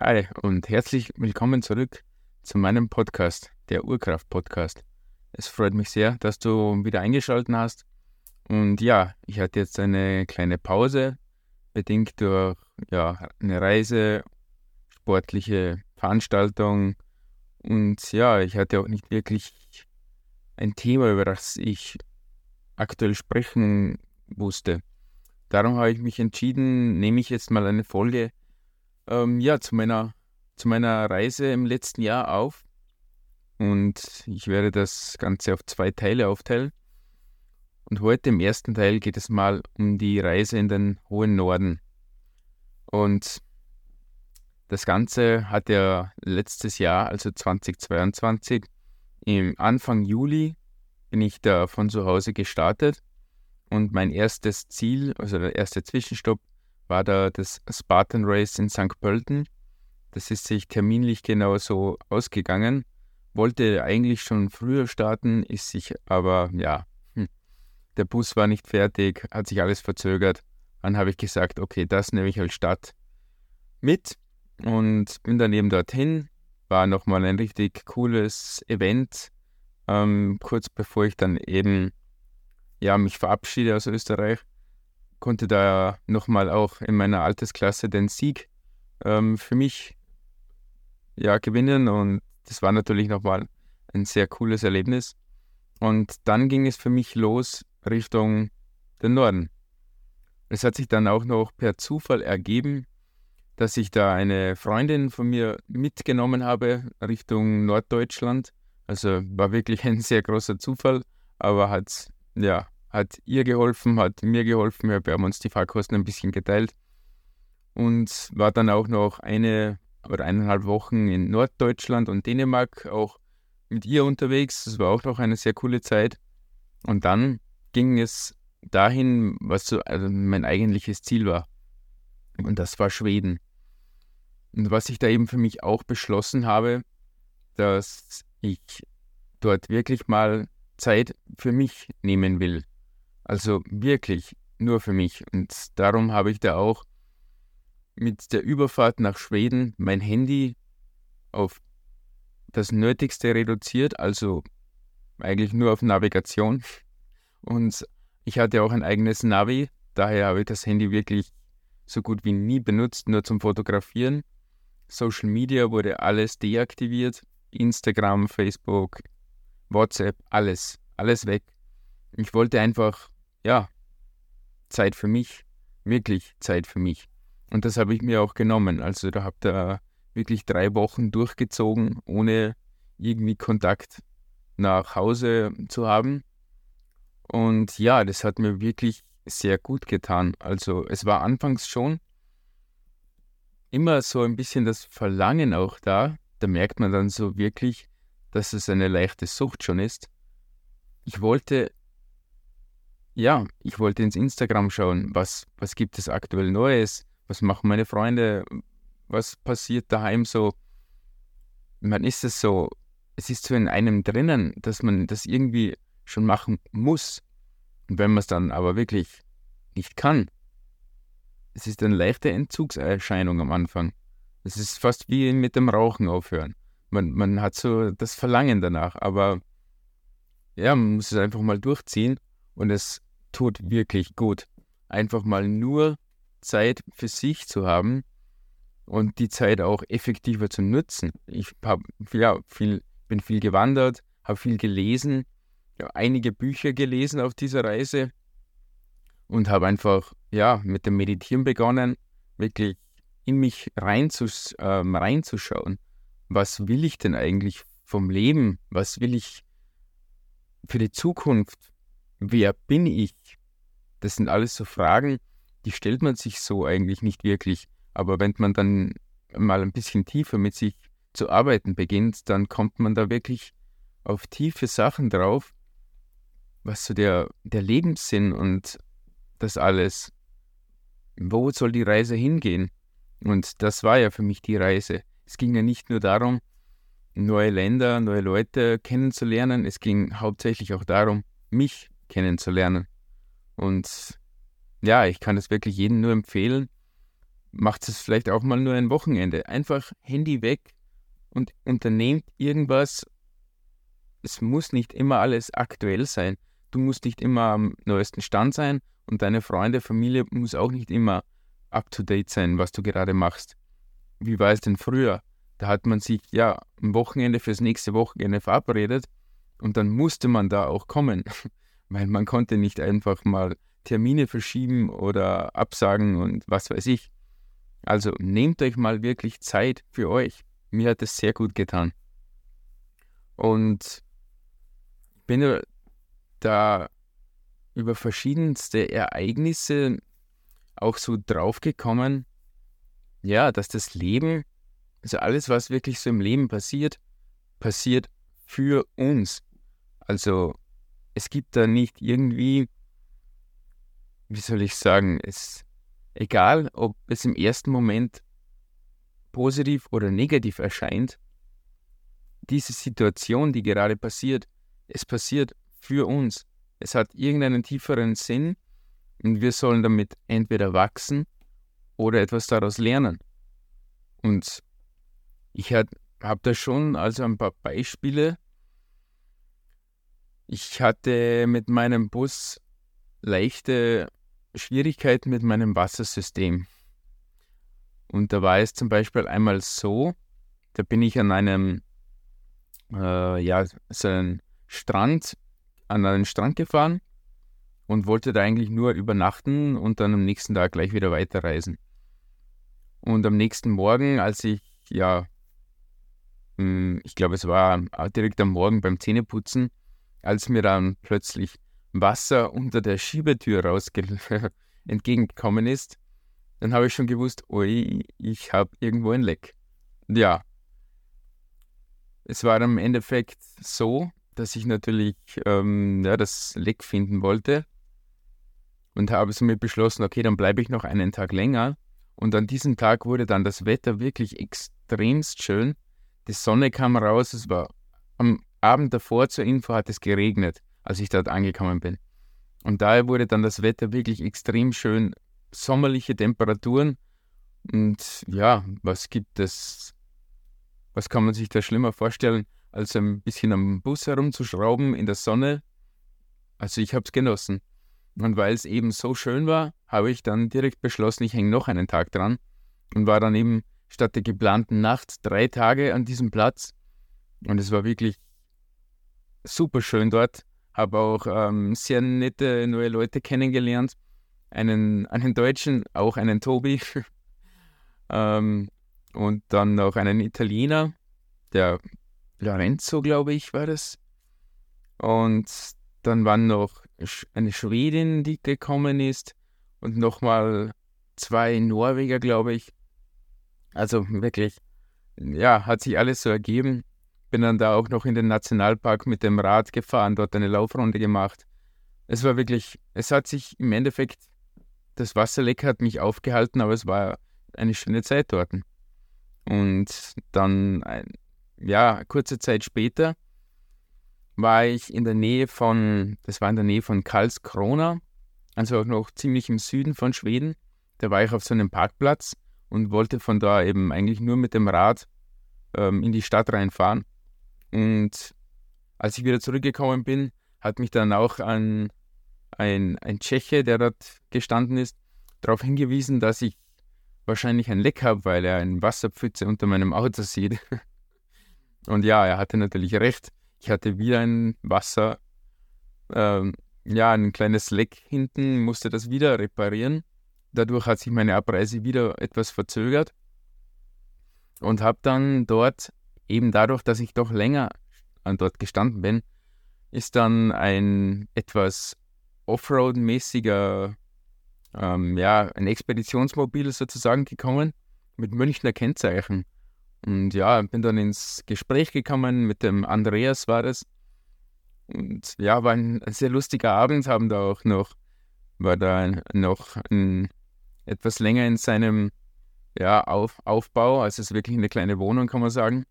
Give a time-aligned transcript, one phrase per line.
[0.00, 2.02] Hi und herzlich willkommen zurück
[2.42, 4.82] zu meinem Podcast, der Urkraft Podcast.
[5.30, 7.86] Es freut mich sehr, dass du wieder eingeschaltet hast.
[8.48, 11.16] Und ja, ich hatte jetzt eine kleine Pause,
[11.74, 12.56] bedingt durch
[12.90, 14.24] ja, eine Reise,
[14.90, 16.96] sportliche Veranstaltung.
[17.62, 19.86] Und ja, ich hatte auch nicht wirklich
[20.56, 21.98] ein Thema, über das ich
[22.74, 24.80] aktuell sprechen wusste.
[25.50, 28.32] Darum habe ich mich entschieden, nehme ich jetzt mal eine Folge
[29.06, 30.14] ähm, ja, zu meiner,
[30.56, 32.64] zu meiner Reise im letzten Jahr auf.
[33.58, 36.72] Und ich werde das Ganze auf zwei Teile aufteilen.
[37.84, 41.80] Und heute im ersten Teil geht es mal um die Reise in den hohen Norden.
[42.86, 43.38] Und
[44.68, 48.64] das Ganze hat ja letztes Jahr, also 2022,
[49.26, 50.56] im Anfang Juli
[51.10, 53.02] bin ich da von zu Hause gestartet.
[53.70, 56.40] Und mein erstes Ziel, also der erste Zwischenstopp,
[56.88, 59.00] war da das Spartan Race in St.
[59.00, 59.46] Pölten.
[60.10, 62.84] Das ist sich terminlich genau so ausgegangen.
[63.32, 67.28] Wollte eigentlich schon früher starten, ist sich aber, ja, hm,
[67.96, 70.40] der Bus war nicht fertig, hat sich alles verzögert.
[70.82, 72.92] Dann habe ich gesagt, okay, das nehme ich als Stadt
[73.80, 74.14] mit
[74.62, 76.28] und bin dann eben dorthin.
[76.68, 79.28] War nochmal ein richtig cooles Event,
[79.88, 81.90] ähm, kurz bevor ich dann eben
[82.80, 84.40] ja, mich verabschiede aus Österreich
[85.24, 88.50] konnte da nochmal auch in meiner Altersklasse den Sieg
[89.06, 89.96] ähm, für mich
[91.16, 93.48] ja, gewinnen und das war natürlich nochmal
[93.94, 95.16] ein sehr cooles Erlebnis.
[95.80, 98.50] Und dann ging es für mich los Richtung
[99.00, 99.48] den Norden.
[100.50, 102.84] Es hat sich dann auch noch per Zufall ergeben,
[103.56, 108.52] dass ich da eine Freundin von mir mitgenommen habe Richtung Norddeutschland.
[108.86, 111.00] Also war wirklich ein sehr großer Zufall,
[111.38, 114.88] aber hat ja hat ihr geholfen, hat mir geholfen.
[114.88, 116.72] Wir haben uns die Fahrkosten ein bisschen geteilt
[117.74, 123.18] und war dann auch noch eine oder eineinhalb Wochen in Norddeutschland und Dänemark auch
[123.68, 124.64] mit ihr unterwegs.
[124.64, 126.20] Das war auch noch eine sehr coole Zeit.
[126.86, 127.40] Und dann
[127.72, 131.48] ging es dahin, was so also mein eigentliches Ziel war.
[132.38, 133.40] Und das war Schweden.
[134.52, 136.82] Und was ich da eben für mich auch beschlossen habe,
[137.56, 138.60] dass ich
[139.40, 142.62] dort wirklich mal Zeit für mich nehmen will.
[143.24, 145.24] Also wirklich nur für mich.
[145.32, 146.84] Und darum habe ich da auch
[147.96, 150.56] mit der Überfahrt nach Schweden mein Handy
[151.32, 151.60] auf
[152.48, 154.42] das Nötigste reduziert, also
[155.18, 156.62] eigentlich nur auf Navigation.
[157.42, 157.84] Und
[158.24, 161.32] ich hatte auch ein eigenes Navi, daher habe ich das Handy wirklich
[161.86, 164.22] so gut wie nie benutzt, nur zum Fotografieren.
[164.88, 169.00] Social Media wurde alles deaktiviert, Instagram, Facebook,
[169.68, 171.42] WhatsApp, alles, alles weg.
[172.12, 173.10] Ich wollte einfach
[173.44, 173.68] ja,
[174.68, 175.44] Zeit für mich,
[175.84, 177.08] wirklich Zeit für mich.
[177.50, 178.80] Und das habe ich mir auch genommen.
[178.80, 179.80] Also da habt ihr
[180.14, 182.56] wirklich drei Wochen durchgezogen, ohne
[182.98, 184.02] irgendwie Kontakt
[184.56, 186.24] nach Hause zu haben.
[187.30, 190.34] Und ja, das hat mir wirklich sehr gut getan.
[190.38, 192.00] Also es war anfangs schon
[193.70, 196.16] immer so ein bisschen das Verlangen auch da.
[196.38, 197.88] Da merkt man dann so wirklich,
[198.30, 200.08] dass es eine leichte Sucht schon ist.
[201.04, 201.72] Ich wollte
[203.14, 207.86] ja, ich wollte ins Instagram schauen, was, was gibt es aktuell Neues, was machen meine
[207.86, 208.44] Freunde,
[209.08, 210.54] was passiert daheim so.
[211.80, 212.70] Man ist es so,
[213.16, 217.22] es ist so in einem drinnen, dass man das irgendwie schon machen muss.
[217.88, 219.22] Und wenn man es dann aber wirklich
[219.76, 220.28] nicht kann,
[221.52, 223.92] es ist eine leichte Entzugserscheinung am Anfang.
[224.42, 226.54] Es ist fast wie mit dem Rauchen aufhören.
[226.90, 229.40] Man, man hat so das Verlangen danach, aber
[230.56, 232.18] ja, man muss es einfach mal durchziehen
[232.54, 233.00] und es
[233.34, 234.44] tut wirklich gut.
[234.88, 235.96] Einfach mal nur
[236.40, 238.04] Zeit für sich zu haben
[238.86, 241.10] und die Zeit auch effektiver zu nutzen.
[241.26, 241.80] Ich hab,
[242.12, 245.24] ja, viel, bin viel gewandert, habe viel gelesen,
[245.80, 248.12] ja, einige Bücher gelesen auf dieser Reise
[249.26, 251.96] und habe einfach ja, mit dem Meditieren begonnen,
[252.36, 252.76] wirklich
[253.24, 255.78] in mich reinzus, äh, reinzuschauen.
[256.28, 258.58] Was will ich denn eigentlich vom Leben?
[258.70, 259.42] Was will ich
[260.68, 261.58] für die Zukunft?
[262.30, 263.14] Wer bin ich?
[264.00, 265.18] Das sind alles so Fragen,
[265.64, 267.66] die stellt man sich so eigentlich nicht wirklich.
[267.94, 268.94] Aber wenn man dann
[269.36, 270.74] mal ein bisschen tiefer mit sich
[271.12, 273.52] zu arbeiten beginnt, dann kommt man da wirklich
[274.02, 275.54] auf tiefe Sachen drauf,
[276.64, 278.78] was so der, der Lebenssinn und
[279.38, 280.12] das alles,
[281.16, 282.70] wo soll die Reise hingehen?
[283.22, 285.02] Und das war ja für mich die Reise.
[285.24, 286.40] Es ging ja nicht nur darum,
[287.14, 292.86] neue Länder, neue Leute kennenzulernen, es ging hauptsächlich auch darum, mich kennenzulernen.
[293.56, 294.18] Und
[294.82, 296.68] ja, ich kann es wirklich jedem nur empfehlen,
[297.52, 299.48] macht es vielleicht auch mal nur ein Wochenende.
[299.48, 300.74] Einfach Handy weg
[301.30, 303.06] und unternehmt irgendwas.
[304.22, 306.36] Es muss nicht immer alles aktuell sein.
[306.70, 310.90] Du musst nicht immer am neuesten Stand sein und deine Freunde, Familie muss auch nicht
[310.90, 311.22] immer
[311.70, 313.56] up-to-date sein, was du gerade machst.
[314.18, 315.22] Wie war es denn früher?
[315.58, 319.04] Da hat man sich ja am Wochenende fürs nächste Wochenende verabredet
[319.60, 321.24] und dann musste man da auch kommen,
[321.88, 327.10] weil man konnte nicht einfach mal Termine verschieben oder absagen und was weiß ich.
[327.82, 330.44] Also nehmt euch mal wirklich Zeit für euch.
[330.70, 331.92] Mir hat es sehr gut getan.
[333.36, 334.02] Und
[335.26, 335.60] bin
[336.40, 336.88] da
[337.74, 339.98] über verschiedenste Ereignisse
[340.76, 342.26] auch so draufgekommen,
[343.22, 344.44] ja, dass das Leben,
[345.02, 346.98] also alles, was wirklich so im Leben passiert,
[347.58, 348.08] passiert
[348.46, 349.42] für uns.
[350.00, 350.54] Also
[351.14, 352.68] es gibt da nicht irgendwie,
[354.28, 355.64] wie soll ich sagen, es
[356.14, 358.22] egal, ob es im ersten Moment
[359.32, 361.18] positiv oder negativ erscheint,
[362.50, 364.46] diese Situation, die gerade passiert,
[364.88, 366.46] es passiert für uns.
[366.78, 368.56] Es hat irgendeinen tieferen Sinn
[369.22, 371.26] und wir sollen damit entweder wachsen
[371.96, 373.18] oder etwas daraus lernen.
[374.22, 374.62] Und
[375.52, 375.88] ich habe
[376.42, 378.38] da schon also ein paar Beispiele.
[380.46, 382.60] Ich hatte mit meinem Bus
[383.22, 384.08] leichte
[384.54, 386.66] Schwierigkeiten mit meinem Wassersystem.
[388.08, 390.14] Und da war es zum Beispiel einmal so,
[390.74, 391.82] da bin ich an einem,
[392.92, 395.36] äh, ja, so einen Strand,
[395.88, 397.00] an einen Strand gefahren
[397.86, 401.78] und wollte da eigentlich nur übernachten und dann am nächsten Tag gleich wieder weiterreisen.
[403.00, 405.26] Und am nächsten Morgen, als ich, ja,
[406.58, 407.80] hm, ich glaube, es war
[408.14, 409.70] direkt am Morgen beim Zähneputzen,
[410.26, 411.56] als mir dann plötzlich
[411.92, 413.88] Wasser unter der Schiebetür raus
[414.86, 415.98] entgegengekommen ist,
[416.60, 419.54] dann habe ich schon gewusst, ui, ich habe irgendwo ein Leck.
[420.08, 420.42] Ja,
[422.24, 427.66] es war im Endeffekt so, dass ich natürlich ähm, ja, das Leck finden wollte
[428.94, 431.76] und habe somit beschlossen, okay, dann bleibe ich noch einen Tag länger.
[432.16, 435.74] Und an diesem Tag wurde dann das Wetter wirklich extremst schön.
[436.28, 437.68] Die Sonne kam raus, es war
[438.18, 441.98] am Abend davor zur Info hat es geregnet als ich dort angekommen bin.
[442.62, 445.14] Und daher wurde dann das Wetter wirklich extrem schön,
[445.50, 446.96] sommerliche Temperaturen.
[447.72, 449.94] Und ja, was gibt es,
[450.92, 455.14] was kann man sich da schlimmer vorstellen, als ein bisschen am Bus herumzuschrauben in der
[455.14, 455.62] Sonne?
[456.58, 457.60] Also ich habe es genossen.
[458.16, 461.68] Und weil es eben so schön war, habe ich dann direkt beschlossen, ich hänge noch
[461.68, 462.38] einen Tag dran
[462.94, 466.74] und war dann eben statt der geplanten Nacht drei Tage an diesem Platz.
[467.46, 468.18] Und es war wirklich
[469.44, 470.44] super schön dort
[470.74, 473.94] habe auch ähm, sehr nette neue Leute kennengelernt.
[474.50, 476.80] Einen, einen Deutschen, auch einen Tobi.
[478.10, 478.68] ähm,
[479.14, 480.92] und dann noch einen Italiener,
[481.52, 481.78] der
[482.40, 483.98] Lorenzo, glaube ich, war das.
[484.98, 485.48] Und
[486.02, 486.82] dann waren noch
[487.32, 489.34] eine Schwedin, die gekommen ist.
[489.80, 490.72] Und nochmal
[491.14, 492.72] zwei Norweger, glaube ich.
[493.72, 494.58] Also wirklich,
[495.16, 496.84] ja, hat sich alles so ergeben
[497.34, 501.00] bin dann da auch noch in den Nationalpark mit dem Rad gefahren, dort eine Laufrunde
[501.00, 501.48] gemacht.
[502.06, 504.20] Es war wirklich, es hat sich im Endeffekt,
[504.94, 507.18] das Wasserleck hat mich aufgehalten, aber es war
[507.56, 508.52] eine schöne Zeit dort.
[509.46, 510.84] Und dann,
[511.58, 513.16] ja, kurze Zeit später
[514.36, 517.98] war ich in der Nähe von, das war in der Nähe von Karlskrona,
[518.54, 520.54] also auch noch ziemlich im Süden von Schweden.
[520.98, 522.34] Da war ich auf so einem Parkplatz
[522.68, 525.08] und wollte von da eben eigentlich nur mit dem Rad
[525.76, 527.04] ähm, in die Stadt reinfahren.
[527.74, 528.34] Und
[528.98, 531.90] als ich wieder zurückgekommen bin, hat mich dann auch ein,
[532.56, 534.96] ein, ein Tscheche, der dort gestanden ist,
[535.40, 536.56] darauf hingewiesen, dass ich
[537.26, 540.58] wahrscheinlich ein Leck habe, weil er eine Wasserpfütze unter meinem Auto sieht.
[541.86, 543.30] Und ja, er hatte natürlich recht.
[543.60, 545.18] Ich hatte wieder ein Wasser,
[546.12, 546.54] ähm,
[546.84, 550.04] ja, ein kleines Leck hinten, musste das wieder reparieren.
[550.52, 553.12] Dadurch hat sich meine Abreise wieder etwas verzögert
[554.60, 555.92] und habe dann dort
[556.28, 557.70] eben dadurch, dass ich doch länger
[558.24, 559.22] dort gestanden bin,
[559.90, 561.96] ist dann ein etwas
[562.46, 563.94] Offroad-mäßiger,
[564.74, 567.72] ähm, ja, ein Expeditionsmobil sozusagen gekommen
[568.16, 569.44] mit Münchner Kennzeichen.
[570.04, 573.86] Und ja, bin dann ins Gespräch gekommen mit dem Andreas war das.
[574.86, 577.94] Und ja, war ein, sehr lustiger Abend, haben da auch noch,
[578.58, 580.28] war da noch ein,
[580.84, 582.10] etwas länger in seinem
[582.78, 585.84] ja, Auf, Aufbau, also es ist wirklich eine kleine Wohnung, kann man sagen.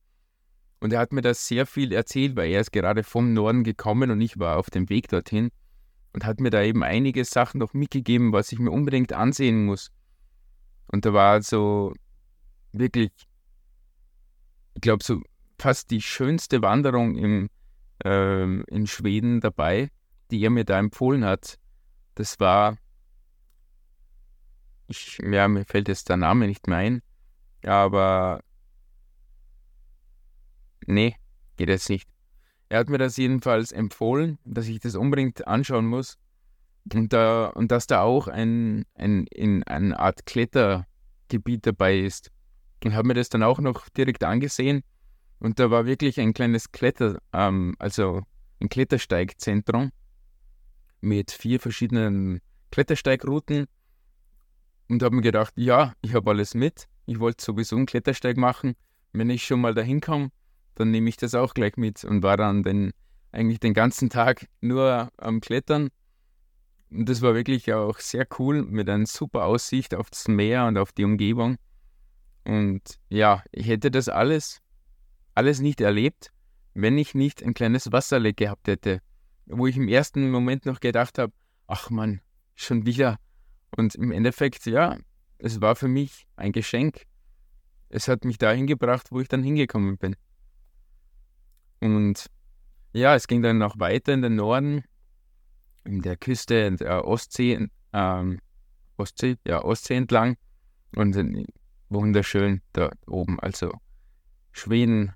[0.84, 4.12] Und er hat mir das sehr viel erzählt, weil er ist gerade vom Norden gekommen
[4.12, 5.50] und ich war auf dem Weg dorthin
[6.12, 9.94] und hat mir da eben einige Sachen noch mitgegeben, was ich mir unbedingt ansehen muss.
[10.88, 11.94] Und da war so
[12.74, 13.14] wirklich,
[14.74, 15.22] ich glaube, so
[15.58, 17.50] fast die schönste Wanderung im,
[18.04, 19.90] äh, in Schweden dabei,
[20.32, 21.60] die er mir da empfohlen hat.
[22.16, 22.78] Das war,
[24.90, 27.02] ich, ja, mir fällt jetzt der Name nicht mehr ein,
[27.64, 28.42] aber
[30.88, 31.16] nee,
[31.58, 32.10] geht jetzt nicht.
[32.70, 36.18] Er hat mir das jedenfalls empfohlen, dass ich das unbedingt anschauen muss.
[36.92, 42.32] Und, da, und dass da auch ein, ein, in eine Art Klettergebiet dabei ist.
[42.84, 44.84] Und habe mir das dann auch noch direkt angesehen.
[45.40, 48.24] Und da war wirklich ein kleines Kletter, ähm, also
[48.60, 49.92] ein Klettersteigzentrum
[51.02, 52.40] mit vier verschiedenen
[52.72, 53.68] Klettersteigrouten.
[54.90, 56.88] Und habe mir gedacht, ja, ich habe alles mit.
[57.06, 58.74] Ich wollte sowieso einen Klettersteig machen.
[59.12, 60.32] Wenn ich schon mal dahin komme,
[60.76, 62.92] dann nehme ich das auch gleich mit und war dann den,
[63.32, 65.90] eigentlich den ganzen Tag nur am Klettern
[66.94, 70.78] und das war wirklich auch sehr cool mit einer super Aussicht auf das Meer und
[70.78, 71.58] auf die Umgebung.
[72.46, 74.62] Und ja, ich hätte das alles,
[75.34, 76.32] alles nicht erlebt,
[76.76, 79.00] wenn ich nicht ein kleines Wasserleck gehabt hätte,
[79.48, 81.34] wo ich im ersten Moment noch gedacht habe,
[81.66, 82.22] ach man,
[82.54, 83.18] schon wieder.
[83.76, 84.98] Und im Endeffekt, ja,
[85.40, 87.06] es war für mich ein Geschenk.
[87.90, 90.16] Es hat mich dahin gebracht, wo ich dann hingekommen bin.
[91.84, 92.28] Und
[92.94, 94.84] ja, es ging dann noch weiter in den Norden
[95.84, 98.40] in der Küste der Ostsee, ähm,
[98.96, 100.38] Ostsee, ja, Ostsee entlang
[100.96, 101.18] und
[101.90, 103.38] wunderschön da oben.
[103.40, 103.72] Also
[104.52, 105.14] Schweden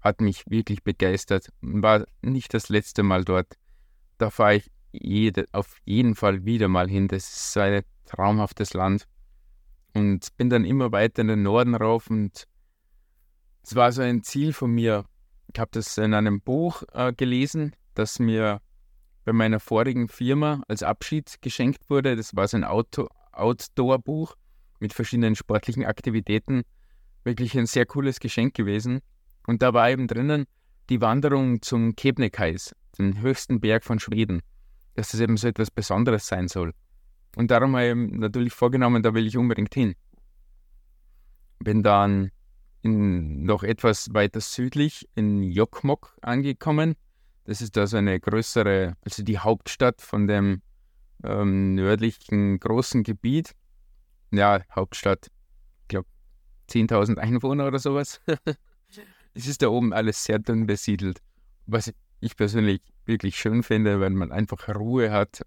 [0.00, 1.52] hat mich wirklich begeistert.
[1.60, 3.58] War nicht das letzte Mal dort.
[4.18, 7.08] Da fahre ich jede, auf jeden Fall wieder mal hin.
[7.08, 9.06] Das ist so ein traumhaftes Land.
[9.94, 12.48] Und bin dann immer weiter in den Norden rauf und
[13.62, 15.04] es war so ein Ziel von mir.
[15.54, 18.62] Ich habe das in einem Buch äh, gelesen, das mir
[19.24, 22.16] bei meiner vorigen Firma als Abschied geschenkt wurde.
[22.16, 24.34] Das war so ein Outdoor-Buch
[24.80, 26.62] mit verschiedenen sportlichen Aktivitäten.
[27.24, 29.00] Wirklich ein sehr cooles Geschenk gewesen.
[29.46, 30.46] Und da war eben drinnen
[30.88, 34.40] die Wanderung zum Kebnekaise, dem höchsten Berg von Schweden,
[34.94, 36.72] dass das eben so etwas Besonderes sein soll.
[37.36, 39.94] Und darum habe ich natürlich vorgenommen, da will ich unbedingt hin.
[41.60, 42.30] Bin dann
[42.82, 46.96] in, noch etwas weiter südlich in Jokkmokk angekommen
[47.44, 50.62] das ist also eine größere, also die Hauptstadt von dem
[51.24, 53.54] ähm, nördlichen großen Gebiet.
[54.30, 55.26] Ja, Hauptstadt,
[55.82, 56.08] ich glaube
[56.70, 58.20] 10.000 Einwohner oder sowas.
[59.34, 61.20] es ist da oben alles sehr dünn besiedelt,
[61.66, 65.42] was ich persönlich wirklich schön finde, weil man einfach Ruhe hat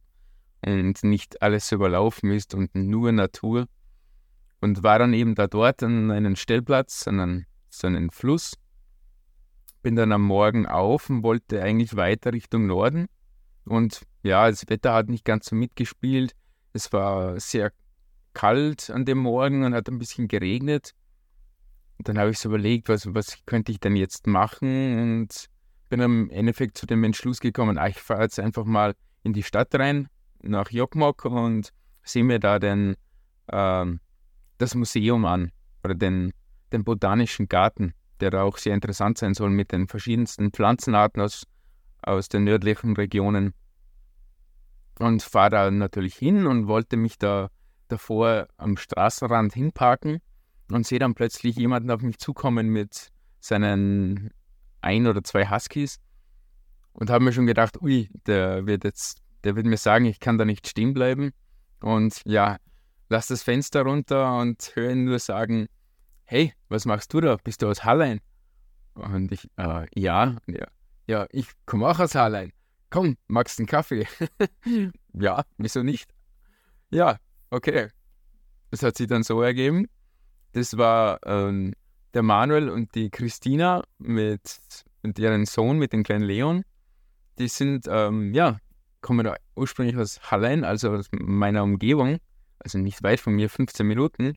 [0.66, 3.68] und nicht alles überlaufen ist und nur Natur.
[4.62, 8.54] Und war dann eben da dort an einem Stellplatz, an einem, so einem Fluss
[9.86, 13.06] bin dann am Morgen auf und wollte eigentlich weiter Richtung Norden.
[13.66, 16.32] Und ja, das Wetter hat nicht ganz so mitgespielt.
[16.74, 17.72] Es war sehr
[18.34, 20.96] kalt an dem Morgen und hat ein bisschen geregnet.
[22.00, 25.20] Und dann habe ich so überlegt, was, was könnte ich denn jetzt machen?
[25.20, 25.46] Und
[25.90, 29.44] bin im Endeffekt zu dem Entschluss gekommen, ah, ich fahre jetzt einfach mal in die
[29.44, 30.08] Stadt rein,
[30.42, 31.70] nach Jokmok und
[32.02, 32.96] sehe mir da den,
[33.50, 33.86] äh,
[34.58, 35.52] das Museum an
[35.84, 36.32] oder den,
[36.72, 41.46] den Botanischen Garten der da auch sehr interessant sein soll mit den verschiedensten Pflanzenarten aus,
[42.02, 43.54] aus den nördlichen Regionen.
[44.98, 47.50] Und fahre da natürlich hin und wollte mich da
[47.90, 50.20] davor am Straßenrand hinparken
[50.72, 53.10] und sehe dann plötzlich jemanden auf mich zukommen mit
[53.42, 54.32] seinen
[54.82, 56.00] ein oder zwei Huskies
[56.94, 60.38] und habe mir schon gedacht, ui, der wird jetzt, der wird mir sagen, ich kann
[60.38, 61.32] da nicht stehen bleiben.
[61.82, 62.58] Und ja,
[63.10, 65.68] lass das Fenster runter und höre ihn nur sagen,
[66.26, 67.38] hey, was machst du da?
[67.44, 68.20] Bist du aus Hallein?
[68.94, 70.68] Und ich, äh, ja, ja,
[71.08, 72.52] ja, ich komme auch aus Hallein.
[72.90, 74.08] Komm, magst du einen Kaffee?
[75.14, 76.10] ja, wieso nicht?
[76.90, 77.18] Ja,
[77.50, 77.90] okay.
[78.72, 79.88] Das hat sich dann so ergeben.
[80.54, 81.74] Das war ähm,
[82.14, 84.60] der Manuel und die Christina mit,
[85.04, 86.64] mit deren Sohn, mit dem kleinen Leon.
[87.38, 88.60] Die sind, ähm, ja,
[89.02, 92.18] kommen ursprünglich aus Hallein, also aus meiner Umgebung,
[92.60, 94.36] also nicht weit von mir, 15 Minuten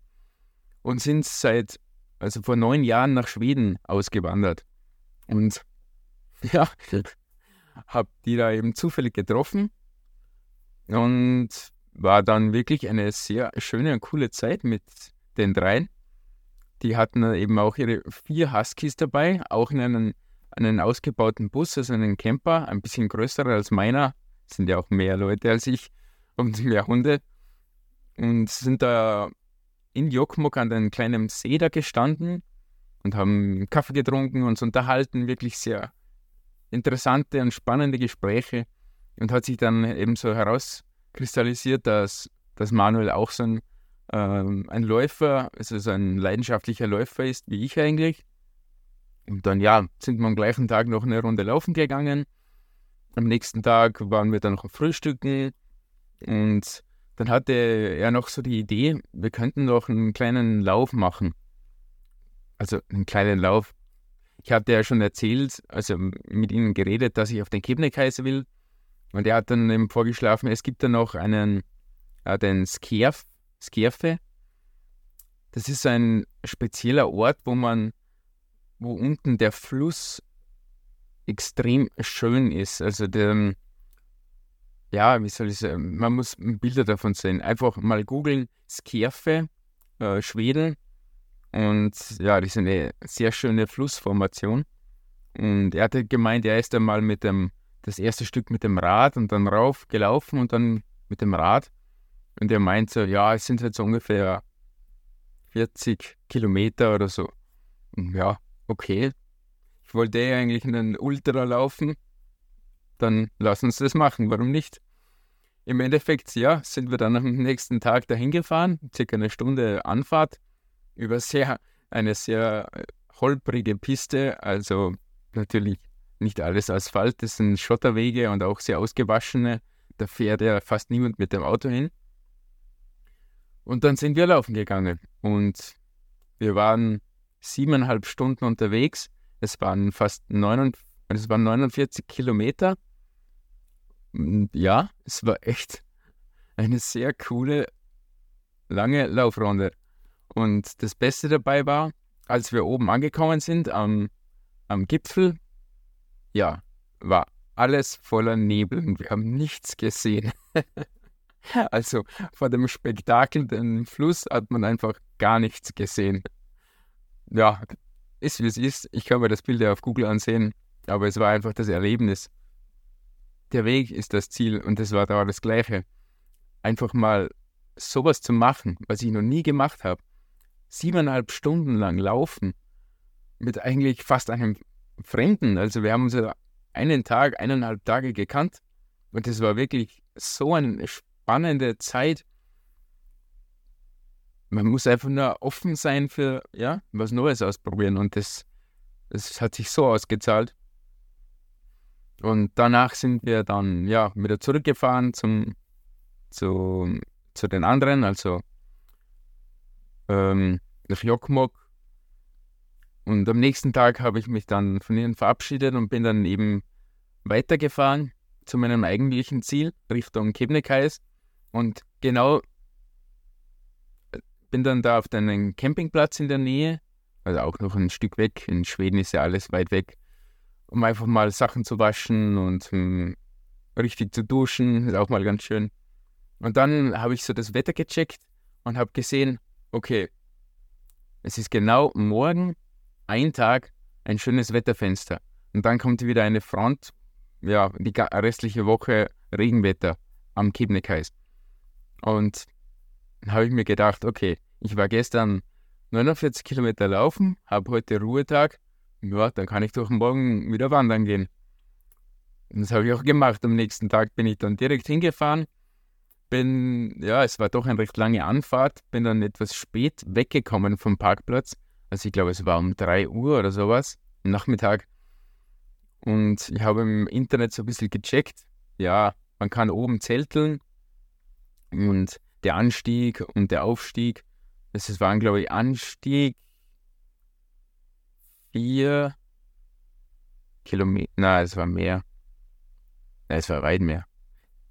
[0.83, 1.79] und sind seit,
[2.19, 4.65] also vor neun Jahren nach Schweden ausgewandert.
[5.27, 5.63] Und
[6.53, 6.69] ja,
[7.87, 9.71] habe die da eben zufällig getroffen
[10.89, 11.49] und
[11.93, 14.83] war dann wirklich eine sehr schöne und coole Zeit mit
[15.37, 15.89] den dreien.
[16.83, 20.15] Die hatten eben auch ihre vier Huskies dabei, auch in einen,
[20.53, 24.15] einen ausgebauten Bus, also einen Camper, ein bisschen größer als meiner.
[24.47, 25.91] Sind ja auch mehr Leute als ich
[26.37, 27.21] und mehr Hunde.
[28.19, 29.31] Und sind da
[29.93, 32.43] in Jokkmokk an einem kleinen See da gestanden
[33.05, 35.93] und haben Kaffee getrunken und uns unterhalten, wirklich sehr
[36.71, 38.67] interessante und spannende Gespräche.
[39.17, 43.61] Und hat sich dann eben so herauskristallisiert, dass, dass Manuel auch so ein
[44.13, 48.25] ähm, ein Läufer, also so ein leidenschaftlicher Läufer ist, wie ich eigentlich.
[49.29, 52.25] Und dann, ja, sind wir am gleichen Tag noch eine Runde laufen gegangen.
[53.15, 55.53] Am nächsten Tag waren wir dann noch frühstücken
[56.27, 56.83] und
[57.19, 61.35] dann hatte er noch so die Idee, wir könnten doch einen kleinen Lauf machen.
[62.59, 63.75] Also einen kleinen Lauf.
[64.45, 68.47] Ich hatte ja schon erzählt, also mit ihm geredet, dass ich auf den Kebnekaise will.
[69.13, 71.65] Und er hat dann eben vorgeschlafen, es gibt da noch einen,
[72.23, 73.25] äh, den Skierf,
[73.61, 74.19] Skierfe.
[75.51, 77.93] Das ist ein spezieller Ort, wo man,
[78.79, 80.23] wo unten der Fluss
[81.27, 82.81] extrem schön ist.
[82.81, 83.55] Also der,
[84.90, 87.42] ja, wie soll ich sagen, man muss Bilder davon sehen.
[87.42, 89.49] Einfach mal googeln, Skierfe,
[89.99, 90.76] äh, Schweden.
[91.52, 94.64] Und ja, das ist eine sehr schöne Flussformation.
[95.37, 97.50] Und er hatte gemeint, er ist einmal mit dem,
[97.83, 101.71] das erste Stück mit dem Rad und dann rauf gelaufen und dann mit dem Rad.
[102.40, 104.42] Und er meint so, ja, es sind halt so ungefähr
[105.50, 107.30] 40 Kilometer oder so.
[107.97, 109.12] Ja, okay.
[109.85, 111.95] Ich wollte ja eigentlich einen Ultra laufen.
[112.99, 114.81] Dann lass uns das machen, warum nicht?
[115.64, 120.40] Im Endeffekt, ja, sind wir dann am nächsten Tag dahin gefahren, circa eine Stunde Anfahrt
[120.95, 122.85] über sehr, eine sehr äh,
[123.21, 124.95] holprige Piste, also
[125.35, 125.78] natürlich
[126.21, 129.61] nicht alles Asphalt, das sind Schotterwege und auch sehr ausgewaschene.
[129.99, 131.90] Da fährt ja fast niemand mit dem Auto hin.
[133.64, 135.76] Und dann sind wir laufen gegangen und
[136.38, 137.00] wir waren
[137.40, 139.11] siebeneinhalb Stunden unterwegs.
[139.40, 142.76] Es waren fast 49, es waren 49 Kilometer.
[144.19, 145.85] Und ja, es war echt
[146.57, 147.69] eine sehr coole,
[148.69, 149.71] lange Laufrunde.
[150.35, 151.93] Und das Beste dabei war,
[152.27, 154.09] als wir oben angekommen sind am,
[154.67, 155.39] am Gipfel,
[156.33, 156.63] ja,
[157.01, 160.33] war alles voller Nebel und wir haben nichts gesehen.
[161.71, 166.25] also vor dem Spektakel, dem Fluss, hat man einfach gar nichts gesehen.
[167.31, 167.63] Ja,
[168.21, 168.89] ist wie es ist.
[168.91, 170.55] Ich kann mir das Bild ja auf Google ansehen,
[170.89, 172.29] aber es war einfach das Erlebnis.
[173.53, 175.85] Der Weg ist das Ziel und das war da das Gleiche.
[176.63, 177.31] Einfach mal
[177.77, 180.03] sowas zu machen, was ich noch nie gemacht habe.
[180.69, 182.55] Siebeneinhalb Stunden lang laufen
[183.39, 184.57] mit eigentlich fast einem
[185.03, 185.57] Fremden.
[185.57, 186.35] Also wir haben uns ja
[186.73, 188.59] einen Tag, eineinhalb Tage gekannt
[189.13, 192.25] und es war wirklich so eine spannende Zeit.
[194.51, 198.45] Man muss einfach nur offen sein für ja, was Neues ausprobieren und das,
[199.09, 200.55] das hat sich so ausgezahlt.
[202.20, 205.54] Und danach sind wir dann ja wieder zurückgefahren zum,
[206.31, 206.98] zu,
[207.35, 208.40] zu den anderen, also
[210.09, 211.54] ähm, nach Jokkmokk.
[213.04, 216.62] Und am nächsten Tag habe ich mich dann von ihnen verabschiedet und bin dann eben
[217.24, 218.12] weitergefahren
[218.44, 221.00] zu meinem eigentlichen Ziel, Richtung Kebnekaise.
[221.52, 222.40] Und genau
[224.12, 224.18] äh,
[224.50, 226.81] bin dann da auf einem Campingplatz in der Nähe,
[227.24, 228.46] also auch noch ein Stück weg.
[228.48, 229.96] In Schweden ist ja alles weit weg,
[230.68, 233.16] um einfach mal Sachen zu waschen und um, hm,
[233.76, 235.70] richtig zu duschen, ist auch mal ganz schön.
[236.38, 238.22] Und dann habe ich so das Wetter gecheckt
[238.64, 239.38] und habe gesehen,
[239.72, 240.09] okay,
[241.22, 242.54] es ist genau morgen
[243.07, 243.72] ein Tag
[244.04, 245.20] ein schönes Wetterfenster.
[245.52, 246.90] Und dann kommt wieder eine Front,
[247.40, 249.96] ja, die restliche Woche Regenwetter
[250.35, 251.12] am Kebnekaise.
[252.02, 252.46] Und
[253.20, 255.42] dann habe ich mir gedacht, okay, ich war gestern
[255.90, 258.59] 49 Kilometer laufen, habe heute Ruhetag,
[259.03, 261.29] ja, dann kann ich doch morgen wieder wandern gehen.
[262.51, 263.45] Und das habe ich auch gemacht.
[263.45, 265.47] Am nächsten Tag bin ich dann direkt hingefahren,
[266.31, 270.99] bin, ja, es war doch eine recht lange Anfahrt, bin dann etwas spät weggekommen vom
[270.99, 271.55] Parkplatz.
[271.91, 274.85] Also ich glaube, es war um 3 Uhr oder sowas, am Nachmittag.
[276.01, 278.45] Und ich habe im Internet so ein bisschen gecheckt.
[278.79, 280.61] Ja, man kann oben zelteln
[281.71, 284.25] und der Anstieg und der Aufstieg.
[284.73, 286.37] Das waren, glaube ich, Anstieg
[288.53, 289.15] vier
[290.65, 291.11] Kilometer.
[291.17, 292.03] Na, es war mehr.
[293.29, 294.05] Na, es war weit mehr.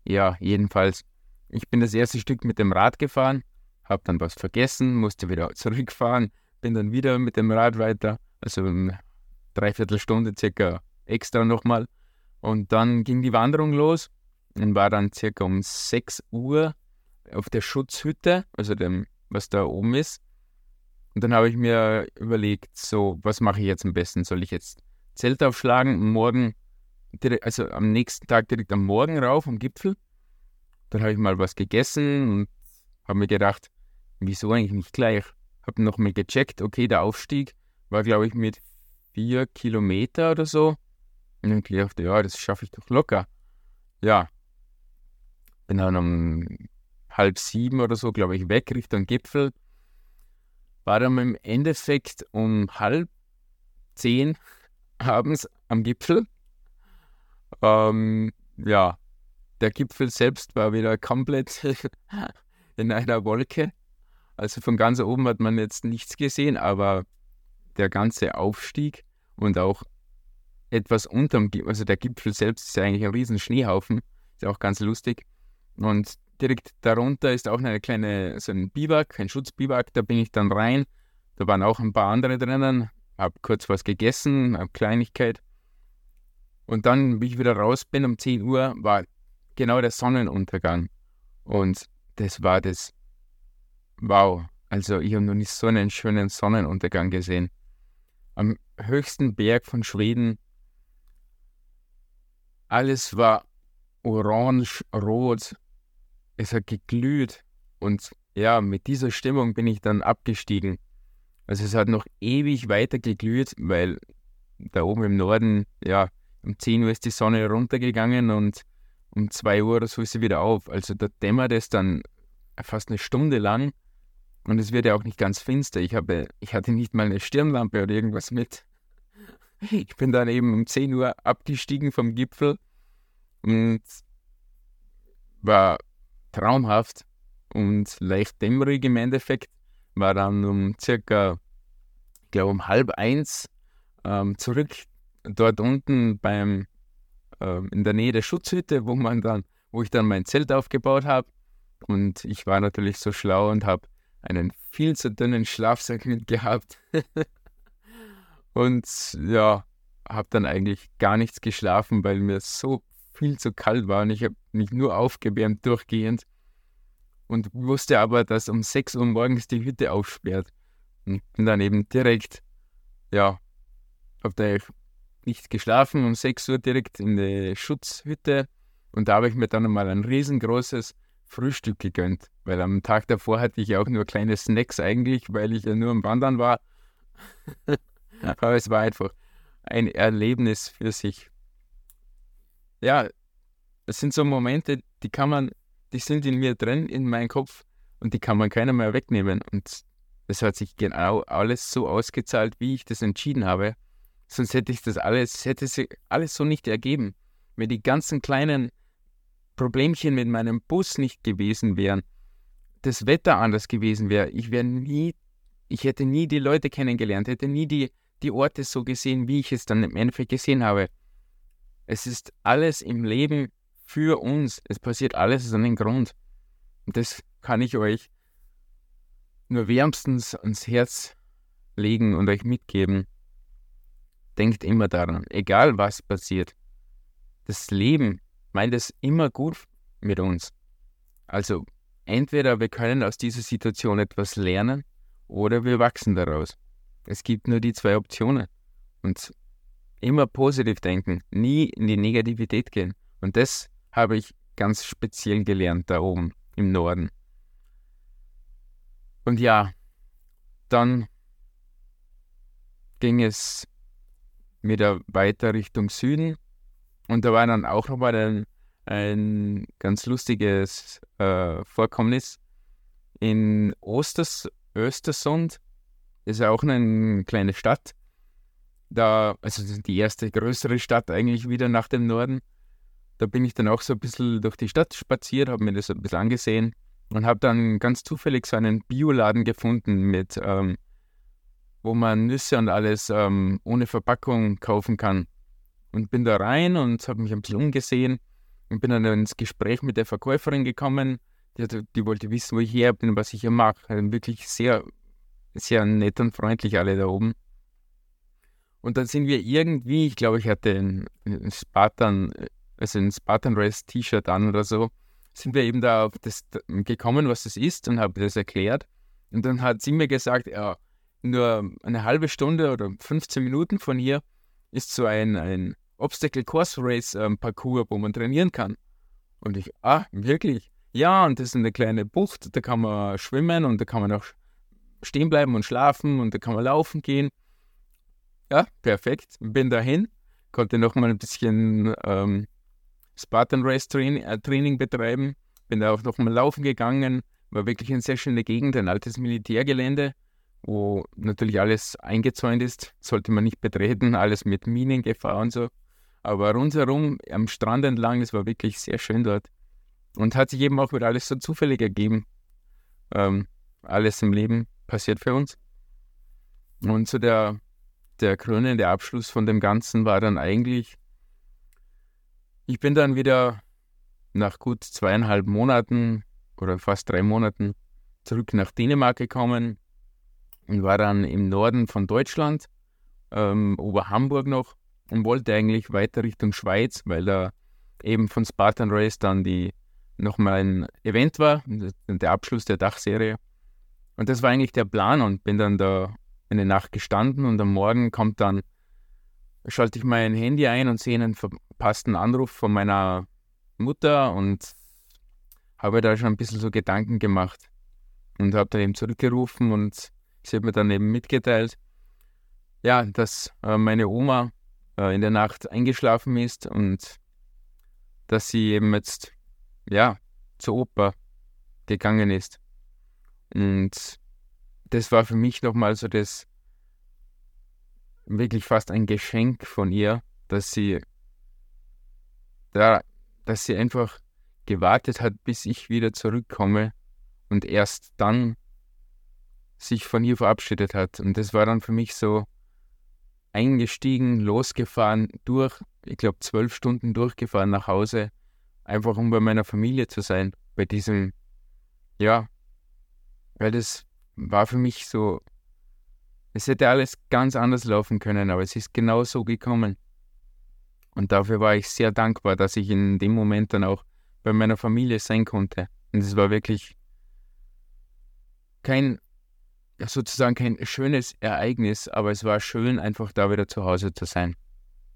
[0.06, 1.04] Ja, jedenfalls
[1.50, 3.44] ich bin das erste Stück mit dem Rad gefahren,
[3.84, 8.66] habe dann was vergessen, musste wieder zurückfahren, bin dann wieder mit dem Rad weiter, also
[8.66, 9.00] eine
[9.54, 11.86] Dreiviertelstunde circa extra nochmal.
[12.42, 14.10] Und dann ging die Wanderung los
[14.56, 16.74] und war dann circa um 6 Uhr
[17.34, 20.22] auf der Schutzhütte, also dem, was da oben ist.
[21.18, 24.24] Und dann habe ich mir überlegt, so, was mache ich jetzt am besten?
[24.24, 24.84] Soll ich jetzt
[25.16, 26.54] Zelt aufschlagen, morgen,
[27.42, 29.96] also am nächsten Tag direkt am Morgen rauf am Gipfel?
[30.92, 32.50] Dann habe ich mal was gegessen und
[33.08, 33.72] habe mir gedacht,
[34.20, 35.26] wieso eigentlich nicht gleich?
[35.66, 37.56] Habe nochmal gecheckt, okay, der Aufstieg
[37.90, 38.62] war, glaube ich, mit
[39.14, 40.76] vier Kilometer oder so.
[41.42, 43.26] Und dann gedacht, ja, das schaffe ich doch locker.
[44.04, 44.30] Ja.
[45.66, 46.48] Bin dann um
[47.10, 49.52] halb sieben oder so, glaube ich, weg Richtung Gipfel.
[50.88, 53.10] War dann im Endeffekt um halb
[53.96, 54.38] zehn
[55.00, 56.26] abends am Gipfel.
[57.62, 58.98] Ähm, ja,
[59.60, 61.62] der Gipfel selbst war wieder komplett
[62.78, 63.74] in einer Wolke.
[64.38, 67.04] Also von ganz oben hat man jetzt nichts gesehen, aber
[67.76, 69.04] der ganze Aufstieg
[69.36, 69.84] und auch
[70.70, 74.00] etwas unterm Gipfel, also der Gipfel selbst ist ja eigentlich ein riesen Schneehaufen,
[74.38, 75.26] ist auch ganz lustig.
[75.76, 80.32] Und direkt darunter ist auch eine kleine, so ein Biwak, ein Schutzbiwak, da bin ich
[80.32, 80.86] dann rein.
[81.36, 85.42] Da waren auch ein paar andere drinnen, habe kurz was gegessen, eine Kleinigkeit.
[86.66, 89.04] Und dann, wie ich wieder raus bin um 10 Uhr, war
[89.56, 90.90] genau der Sonnenuntergang.
[91.44, 92.94] Und das war das,
[94.02, 97.50] wow, also ich habe noch nicht so einen schönen Sonnenuntergang gesehen.
[98.36, 100.38] Am höchsten Berg von Schweden,
[102.68, 103.46] alles war
[104.04, 105.56] orange, rot,
[106.38, 107.44] es hat geglüht
[107.80, 110.78] und ja, mit dieser Stimmung bin ich dann abgestiegen.
[111.48, 114.00] Also es hat noch ewig weiter geglüht, weil
[114.60, 116.10] da oben im Norden, ja,
[116.44, 118.62] um 10 Uhr ist die Sonne runtergegangen und
[119.10, 120.70] um 2 Uhr oder so ist sie wieder auf.
[120.70, 122.04] Also da dämmert es dann
[122.62, 123.74] fast eine Stunde lang
[124.44, 125.82] und es wird ja auch nicht ganz finster.
[125.82, 128.66] Ich, habe, ich hatte nicht mal eine Stirnlampe oder irgendwas mit.
[129.72, 132.60] Ich bin dann eben um 10 Uhr abgestiegen vom Gipfel
[133.42, 133.82] und
[135.42, 135.78] war
[136.38, 137.06] traumhaft
[137.54, 139.50] und leicht dämmerig im Endeffekt.
[139.96, 141.40] War dann um circa,
[142.24, 143.48] ich glaube um halb eins
[144.04, 144.70] ähm, zurück
[145.24, 146.68] dort unten beim
[147.40, 151.06] ähm, in der Nähe der Schutzhütte, wo man dann, wo ich dann mein Zelt aufgebaut
[151.06, 151.28] habe.
[151.88, 153.88] Und ich war natürlich so schlau und habe
[154.22, 156.78] einen viel zu dünnen Schlafsack mitgehabt.
[158.54, 158.86] und
[159.20, 159.66] ja,
[160.08, 162.84] habe dann eigentlich gar nichts geschlafen, weil mir so
[163.18, 166.24] viel zu kalt war und ich habe mich nur aufgewärmt durchgehend
[167.28, 170.50] und wusste aber, dass um 6 Uhr morgens die Hütte aufsperrt.
[171.06, 172.42] Und bin dann eben direkt,
[173.12, 173.40] ja,
[174.24, 174.58] habe da
[175.26, 178.48] nicht geschlafen, um 6 Uhr direkt in die Schutzhütte
[178.92, 183.40] und da habe ich mir dann mal ein riesengroßes Frühstück gegönnt, weil am Tag davor
[183.40, 186.60] hatte ich auch nur kleine Snacks eigentlich, weil ich ja nur am Wandern war.
[188.22, 189.14] aber es war einfach
[189.64, 191.30] ein Erlebnis für sich
[192.82, 193.08] ja,
[193.86, 195.52] es sind so Momente, die kann man,
[195.94, 197.64] die sind in mir drin, in meinem Kopf
[198.00, 199.42] und die kann man keiner mehr wegnehmen.
[199.52, 199.84] Und
[200.28, 203.76] es hat sich genau alles so ausgezahlt, wie ich das entschieden habe.
[204.28, 207.16] Sonst hätte ich das alles, hätte sich alles so nicht ergeben.
[207.56, 208.70] Wenn die ganzen kleinen
[209.56, 212.04] Problemchen mit meinem Bus nicht gewesen wären,
[212.82, 215.16] das Wetter anders gewesen wäre, ich wäre nie,
[215.70, 219.52] ich hätte nie die Leute kennengelernt, hätte nie die, die Orte so gesehen, wie ich
[219.52, 220.88] es dann im Endeffekt gesehen habe.
[221.88, 223.52] Es ist alles im Leben
[223.86, 224.62] für uns.
[224.66, 226.12] Es passiert alles aus einem Grund.
[226.86, 228.10] Und das kann ich euch
[229.48, 231.16] nur wärmstens ans Herz
[231.78, 233.08] legen und euch mitgeben.
[234.38, 236.52] Denkt immer daran, egal was passiert.
[237.46, 238.20] Das Leben
[238.52, 239.64] meint es immer gut
[240.02, 240.52] mit uns.
[241.28, 241.66] Also
[242.04, 244.84] entweder wir können aus dieser Situation etwas lernen
[245.28, 246.58] oder wir wachsen daraus.
[247.06, 248.48] Es gibt nur die zwei Optionen.
[249.02, 249.32] Und
[250.02, 252.94] immer positiv denken, nie in die Negativität gehen.
[253.22, 257.10] Und das habe ich ganz speziell gelernt da oben im Norden.
[259.26, 259.72] Und ja,
[260.70, 261.08] dann
[263.00, 263.68] ging es
[264.62, 266.38] wieder weiter Richtung Süden.
[267.08, 268.46] Und da war dann auch nochmal ein,
[268.86, 272.40] ein ganz lustiges äh, Vorkommnis
[273.20, 275.58] in Osters, Östersund.
[276.26, 277.94] Ist ja auch eine kleine Stadt
[278.90, 282.40] da, also die erste größere Stadt eigentlich wieder nach dem Norden.
[283.18, 285.90] Da bin ich dann auch so ein bisschen durch die Stadt spaziert, habe mir das
[285.90, 286.74] ein bisschen angesehen
[287.10, 290.78] und habe dann ganz zufällig so einen Bioladen gefunden, mit, ähm,
[291.84, 295.28] wo man Nüsse und alles ähm, ohne Verpackung kaufen kann.
[295.92, 298.20] Und bin da rein und habe mich ein bisschen umgesehen
[298.70, 301.18] und bin dann ins Gespräch mit der Verkäuferin gekommen.
[301.58, 304.12] Die, die wollte wissen, wo ich her bin, was ich hier mache.
[304.12, 304.84] Wirklich sehr,
[305.56, 307.34] sehr nett und freundlich alle da oben.
[308.88, 312.32] Und dann sind wir irgendwie, ich glaube, ich hatte ein, Spartan,
[312.78, 314.88] also ein Spartan Race T-Shirt an oder so,
[315.34, 316.46] sind wir eben da auf das
[316.86, 318.88] gekommen, was das ist und habe das erklärt.
[319.30, 320.78] Und dann hat sie mir gesagt, ja,
[321.22, 324.22] nur eine halbe Stunde oder 15 Minuten von hier
[324.72, 328.78] ist so ein, ein Obstacle Course Race ähm, Parcours, wo man trainieren kann.
[329.42, 330.72] Und ich, ah, wirklich?
[330.94, 334.14] Ja, und das ist eine kleine Bucht, da kann man schwimmen und da kann man
[334.14, 334.24] auch
[335.04, 337.28] stehen bleiben und schlafen und da kann man laufen gehen.
[338.52, 339.36] Ja, perfekt.
[339.40, 340.08] Bin dahin,
[340.52, 342.48] konnte noch mal ein bisschen ähm,
[343.16, 345.36] Spartan Race Training, äh, Training betreiben.
[345.68, 349.18] bin da auch noch mal laufen gegangen, war wirklich eine sehr schöne Gegend, ein altes
[349.18, 350.14] Militärgelände,
[350.64, 355.68] wo natürlich alles eingezäunt ist, sollte man nicht betreten, alles mit Minengefahr und so.
[356.24, 359.48] Aber rundherum am Strand entlang, es war wirklich sehr schön dort.
[360.16, 362.26] Und hat sich eben auch wieder alles so zufällig ergeben.
[363.14, 363.48] Ähm,
[363.82, 365.58] alles im Leben passiert für uns.
[366.82, 367.60] Und so der,
[368.22, 370.98] der krönende Abschluss von dem Ganzen war dann eigentlich,
[372.66, 373.62] ich bin dann wieder
[374.34, 376.24] nach gut zweieinhalb Monaten
[376.58, 377.74] oder fast drei Monaten
[378.24, 379.78] zurück nach Dänemark gekommen
[380.68, 382.66] und war dann im Norden von Deutschland,
[383.32, 384.76] ähm, Oberhamburg noch
[385.10, 387.52] und wollte eigentlich weiter Richtung Schweiz, weil da
[388.04, 389.74] eben von Spartan Race dann die
[390.18, 393.38] nochmal ein Event war, der Abschluss der Dachserie.
[394.16, 396.16] Und das war eigentlich der Plan und bin dann da
[396.50, 398.62] eine Nacht gestanden und am Morgen kommt dann,
[399.68, 403.28] schalte ich mein Handy ein und sehe einen verpassten Anruf von meiner
[403.78, 404.74] Mutter und
[405.78, 407.70] habe da schon ein bisschen so Gedanken gemacht
[408.40, 410.10] und habe dann eben zurückgerufen und
[410.44, 411.78] sie hat mir dann eben mitgeteilt,
[412.84, 414.52] ja, dass äh, meine Oma
[414.98, 417.18] äh, in der Nacht eingeschlafen ist und
[418.28, 419.34] dass sie eben jetzt,
[419.90, 420.18] ja,
[420.58, 421.14] zur Oper
[421.86, 422.60] gegangen ist.
[423.54, 424.20] Und
[424.90, 426.48] das war für mich nochmal so das
[428.26, 431.02] wirklich fast ein Geschenk von ihr, dass sie
[432.74, 433.02] da,
[433.46, 434.20] dass sie einfach
[434.66, 436.94] gewartet hat, bis ich wieder zurückkomme
[437.50, 438.56] und erst dann
[439.78, 441.20] sich von ihr verabschiedet hat.
[441.20, 442.46] Und das war dann für mich so
[443.54, 448.32] eingestiegen, losgefahren, durch, ich glaube, zwölf Stunden durchgefahren nach Hause,
[448.84, 451.34] einfach um bei meiner Familie zu sein, bei diesem,
[452.20, 452.48] ja,
[453.56, 454.07] weil das
[454.38, 455.42] war für mich so,
[456.54, 459.98] es hätte alles ganz anders laufen können, aber es ist genau so gekommen.
[461.16, 464.06] Und dafür war ich sehr dankbar, dass ich in dem Moment dann auch
[464.44, 465.88] bei meiner Familie sein konnte.
[466.14, 466.96] Und es war wirklich
[468.84, 469.20] kein,
[470.00, 474.56] sozusagen kein schönes Ereignis, aber es war schön, einfach da wieder zu Hause zu sein.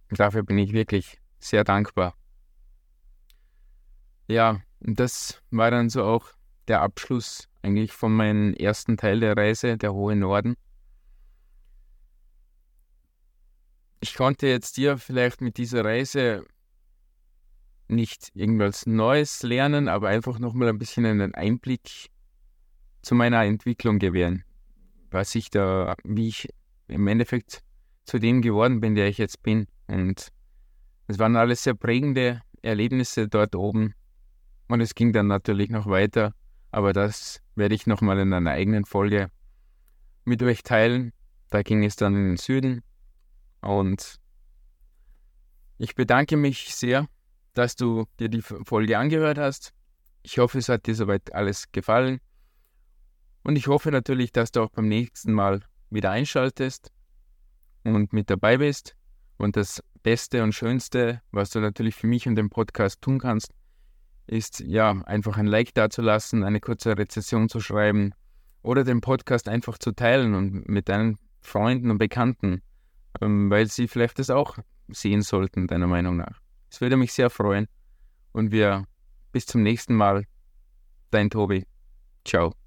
[0.10, 2.16] Und dafür bin ich wirklich sehr dankbar.
[4.28, 6.34] Ja, und das war dann so auch
[6.68, 10.56] der Abschluss eigentlich von meinem ersten Teil der Reise, der hohe Norden.
[14.00, 16.44] Ich konnte jetzt dir vielleicht mit dieser Reise
[17.88, 22.10] nicht irgendwas Neues lernen, aber einfach nochmal ein bisschen einen Einblick
[23.02, 24.44] zu meiner Entwicklung gewähren.
[25.12, 26.50] Was ich da, wie ich
[26.88, 27.64] im Endeffekt
[28.06, 29.68] zu dem geworden bin, der ich jetzt bin.
[29.88, 30.30] Und
[31.08, 33.94] es waren alles sehr prägende Erlebnisse dort oben.
[34.68, 36.34] Und es ging dann natürlich noch weiter
[36.72, 39.30] aber das werde ich nochmal in einer eigenen Folge
[40.24, 41.14] mit euch teilen.
[41.50, 42.82] Da ging es dann in den Süden.
[43.62, 44.16] Und
[45.78, 47.08] ich bedanke mich sehr,
[47.54, 49.74] dass du dir die Folge angehört hast.
[50.24, 52.20] Ich hoffe, es hat dir soweit alles gefallen.
[53.44, 56.92] Und ich hoffe natürlich, dass du auch beim nächsten Mal wieder einschaltest
[57.84, 58.96] und mit dabei bist.
[59.38, 63.52] Und das Beste und Schönste, was du natürlich für mich und den Podcast tun kannst,
[64.28, 68.14] ist ja einfach ein Like dazulassen, eine kurze Rezession zu schreiben
[68.64, 72.62] oder den Podcast einfach zu teilen und mit deinen Freunden und Bekannten,
[73.20, 74.58] ähm, weil sie vielleicht das auch
[74.90, 76.40] sehen sollten, deiner Meinung nach.
[76.70, 77.68] Es würde mich sehr freuen
[78.32, 78.86] und wir
[79.32, 80.26] bis zum nächsten Mal.
[81.10, 81.66] Dein Tobi.
[82.26, 82.61] Ciao.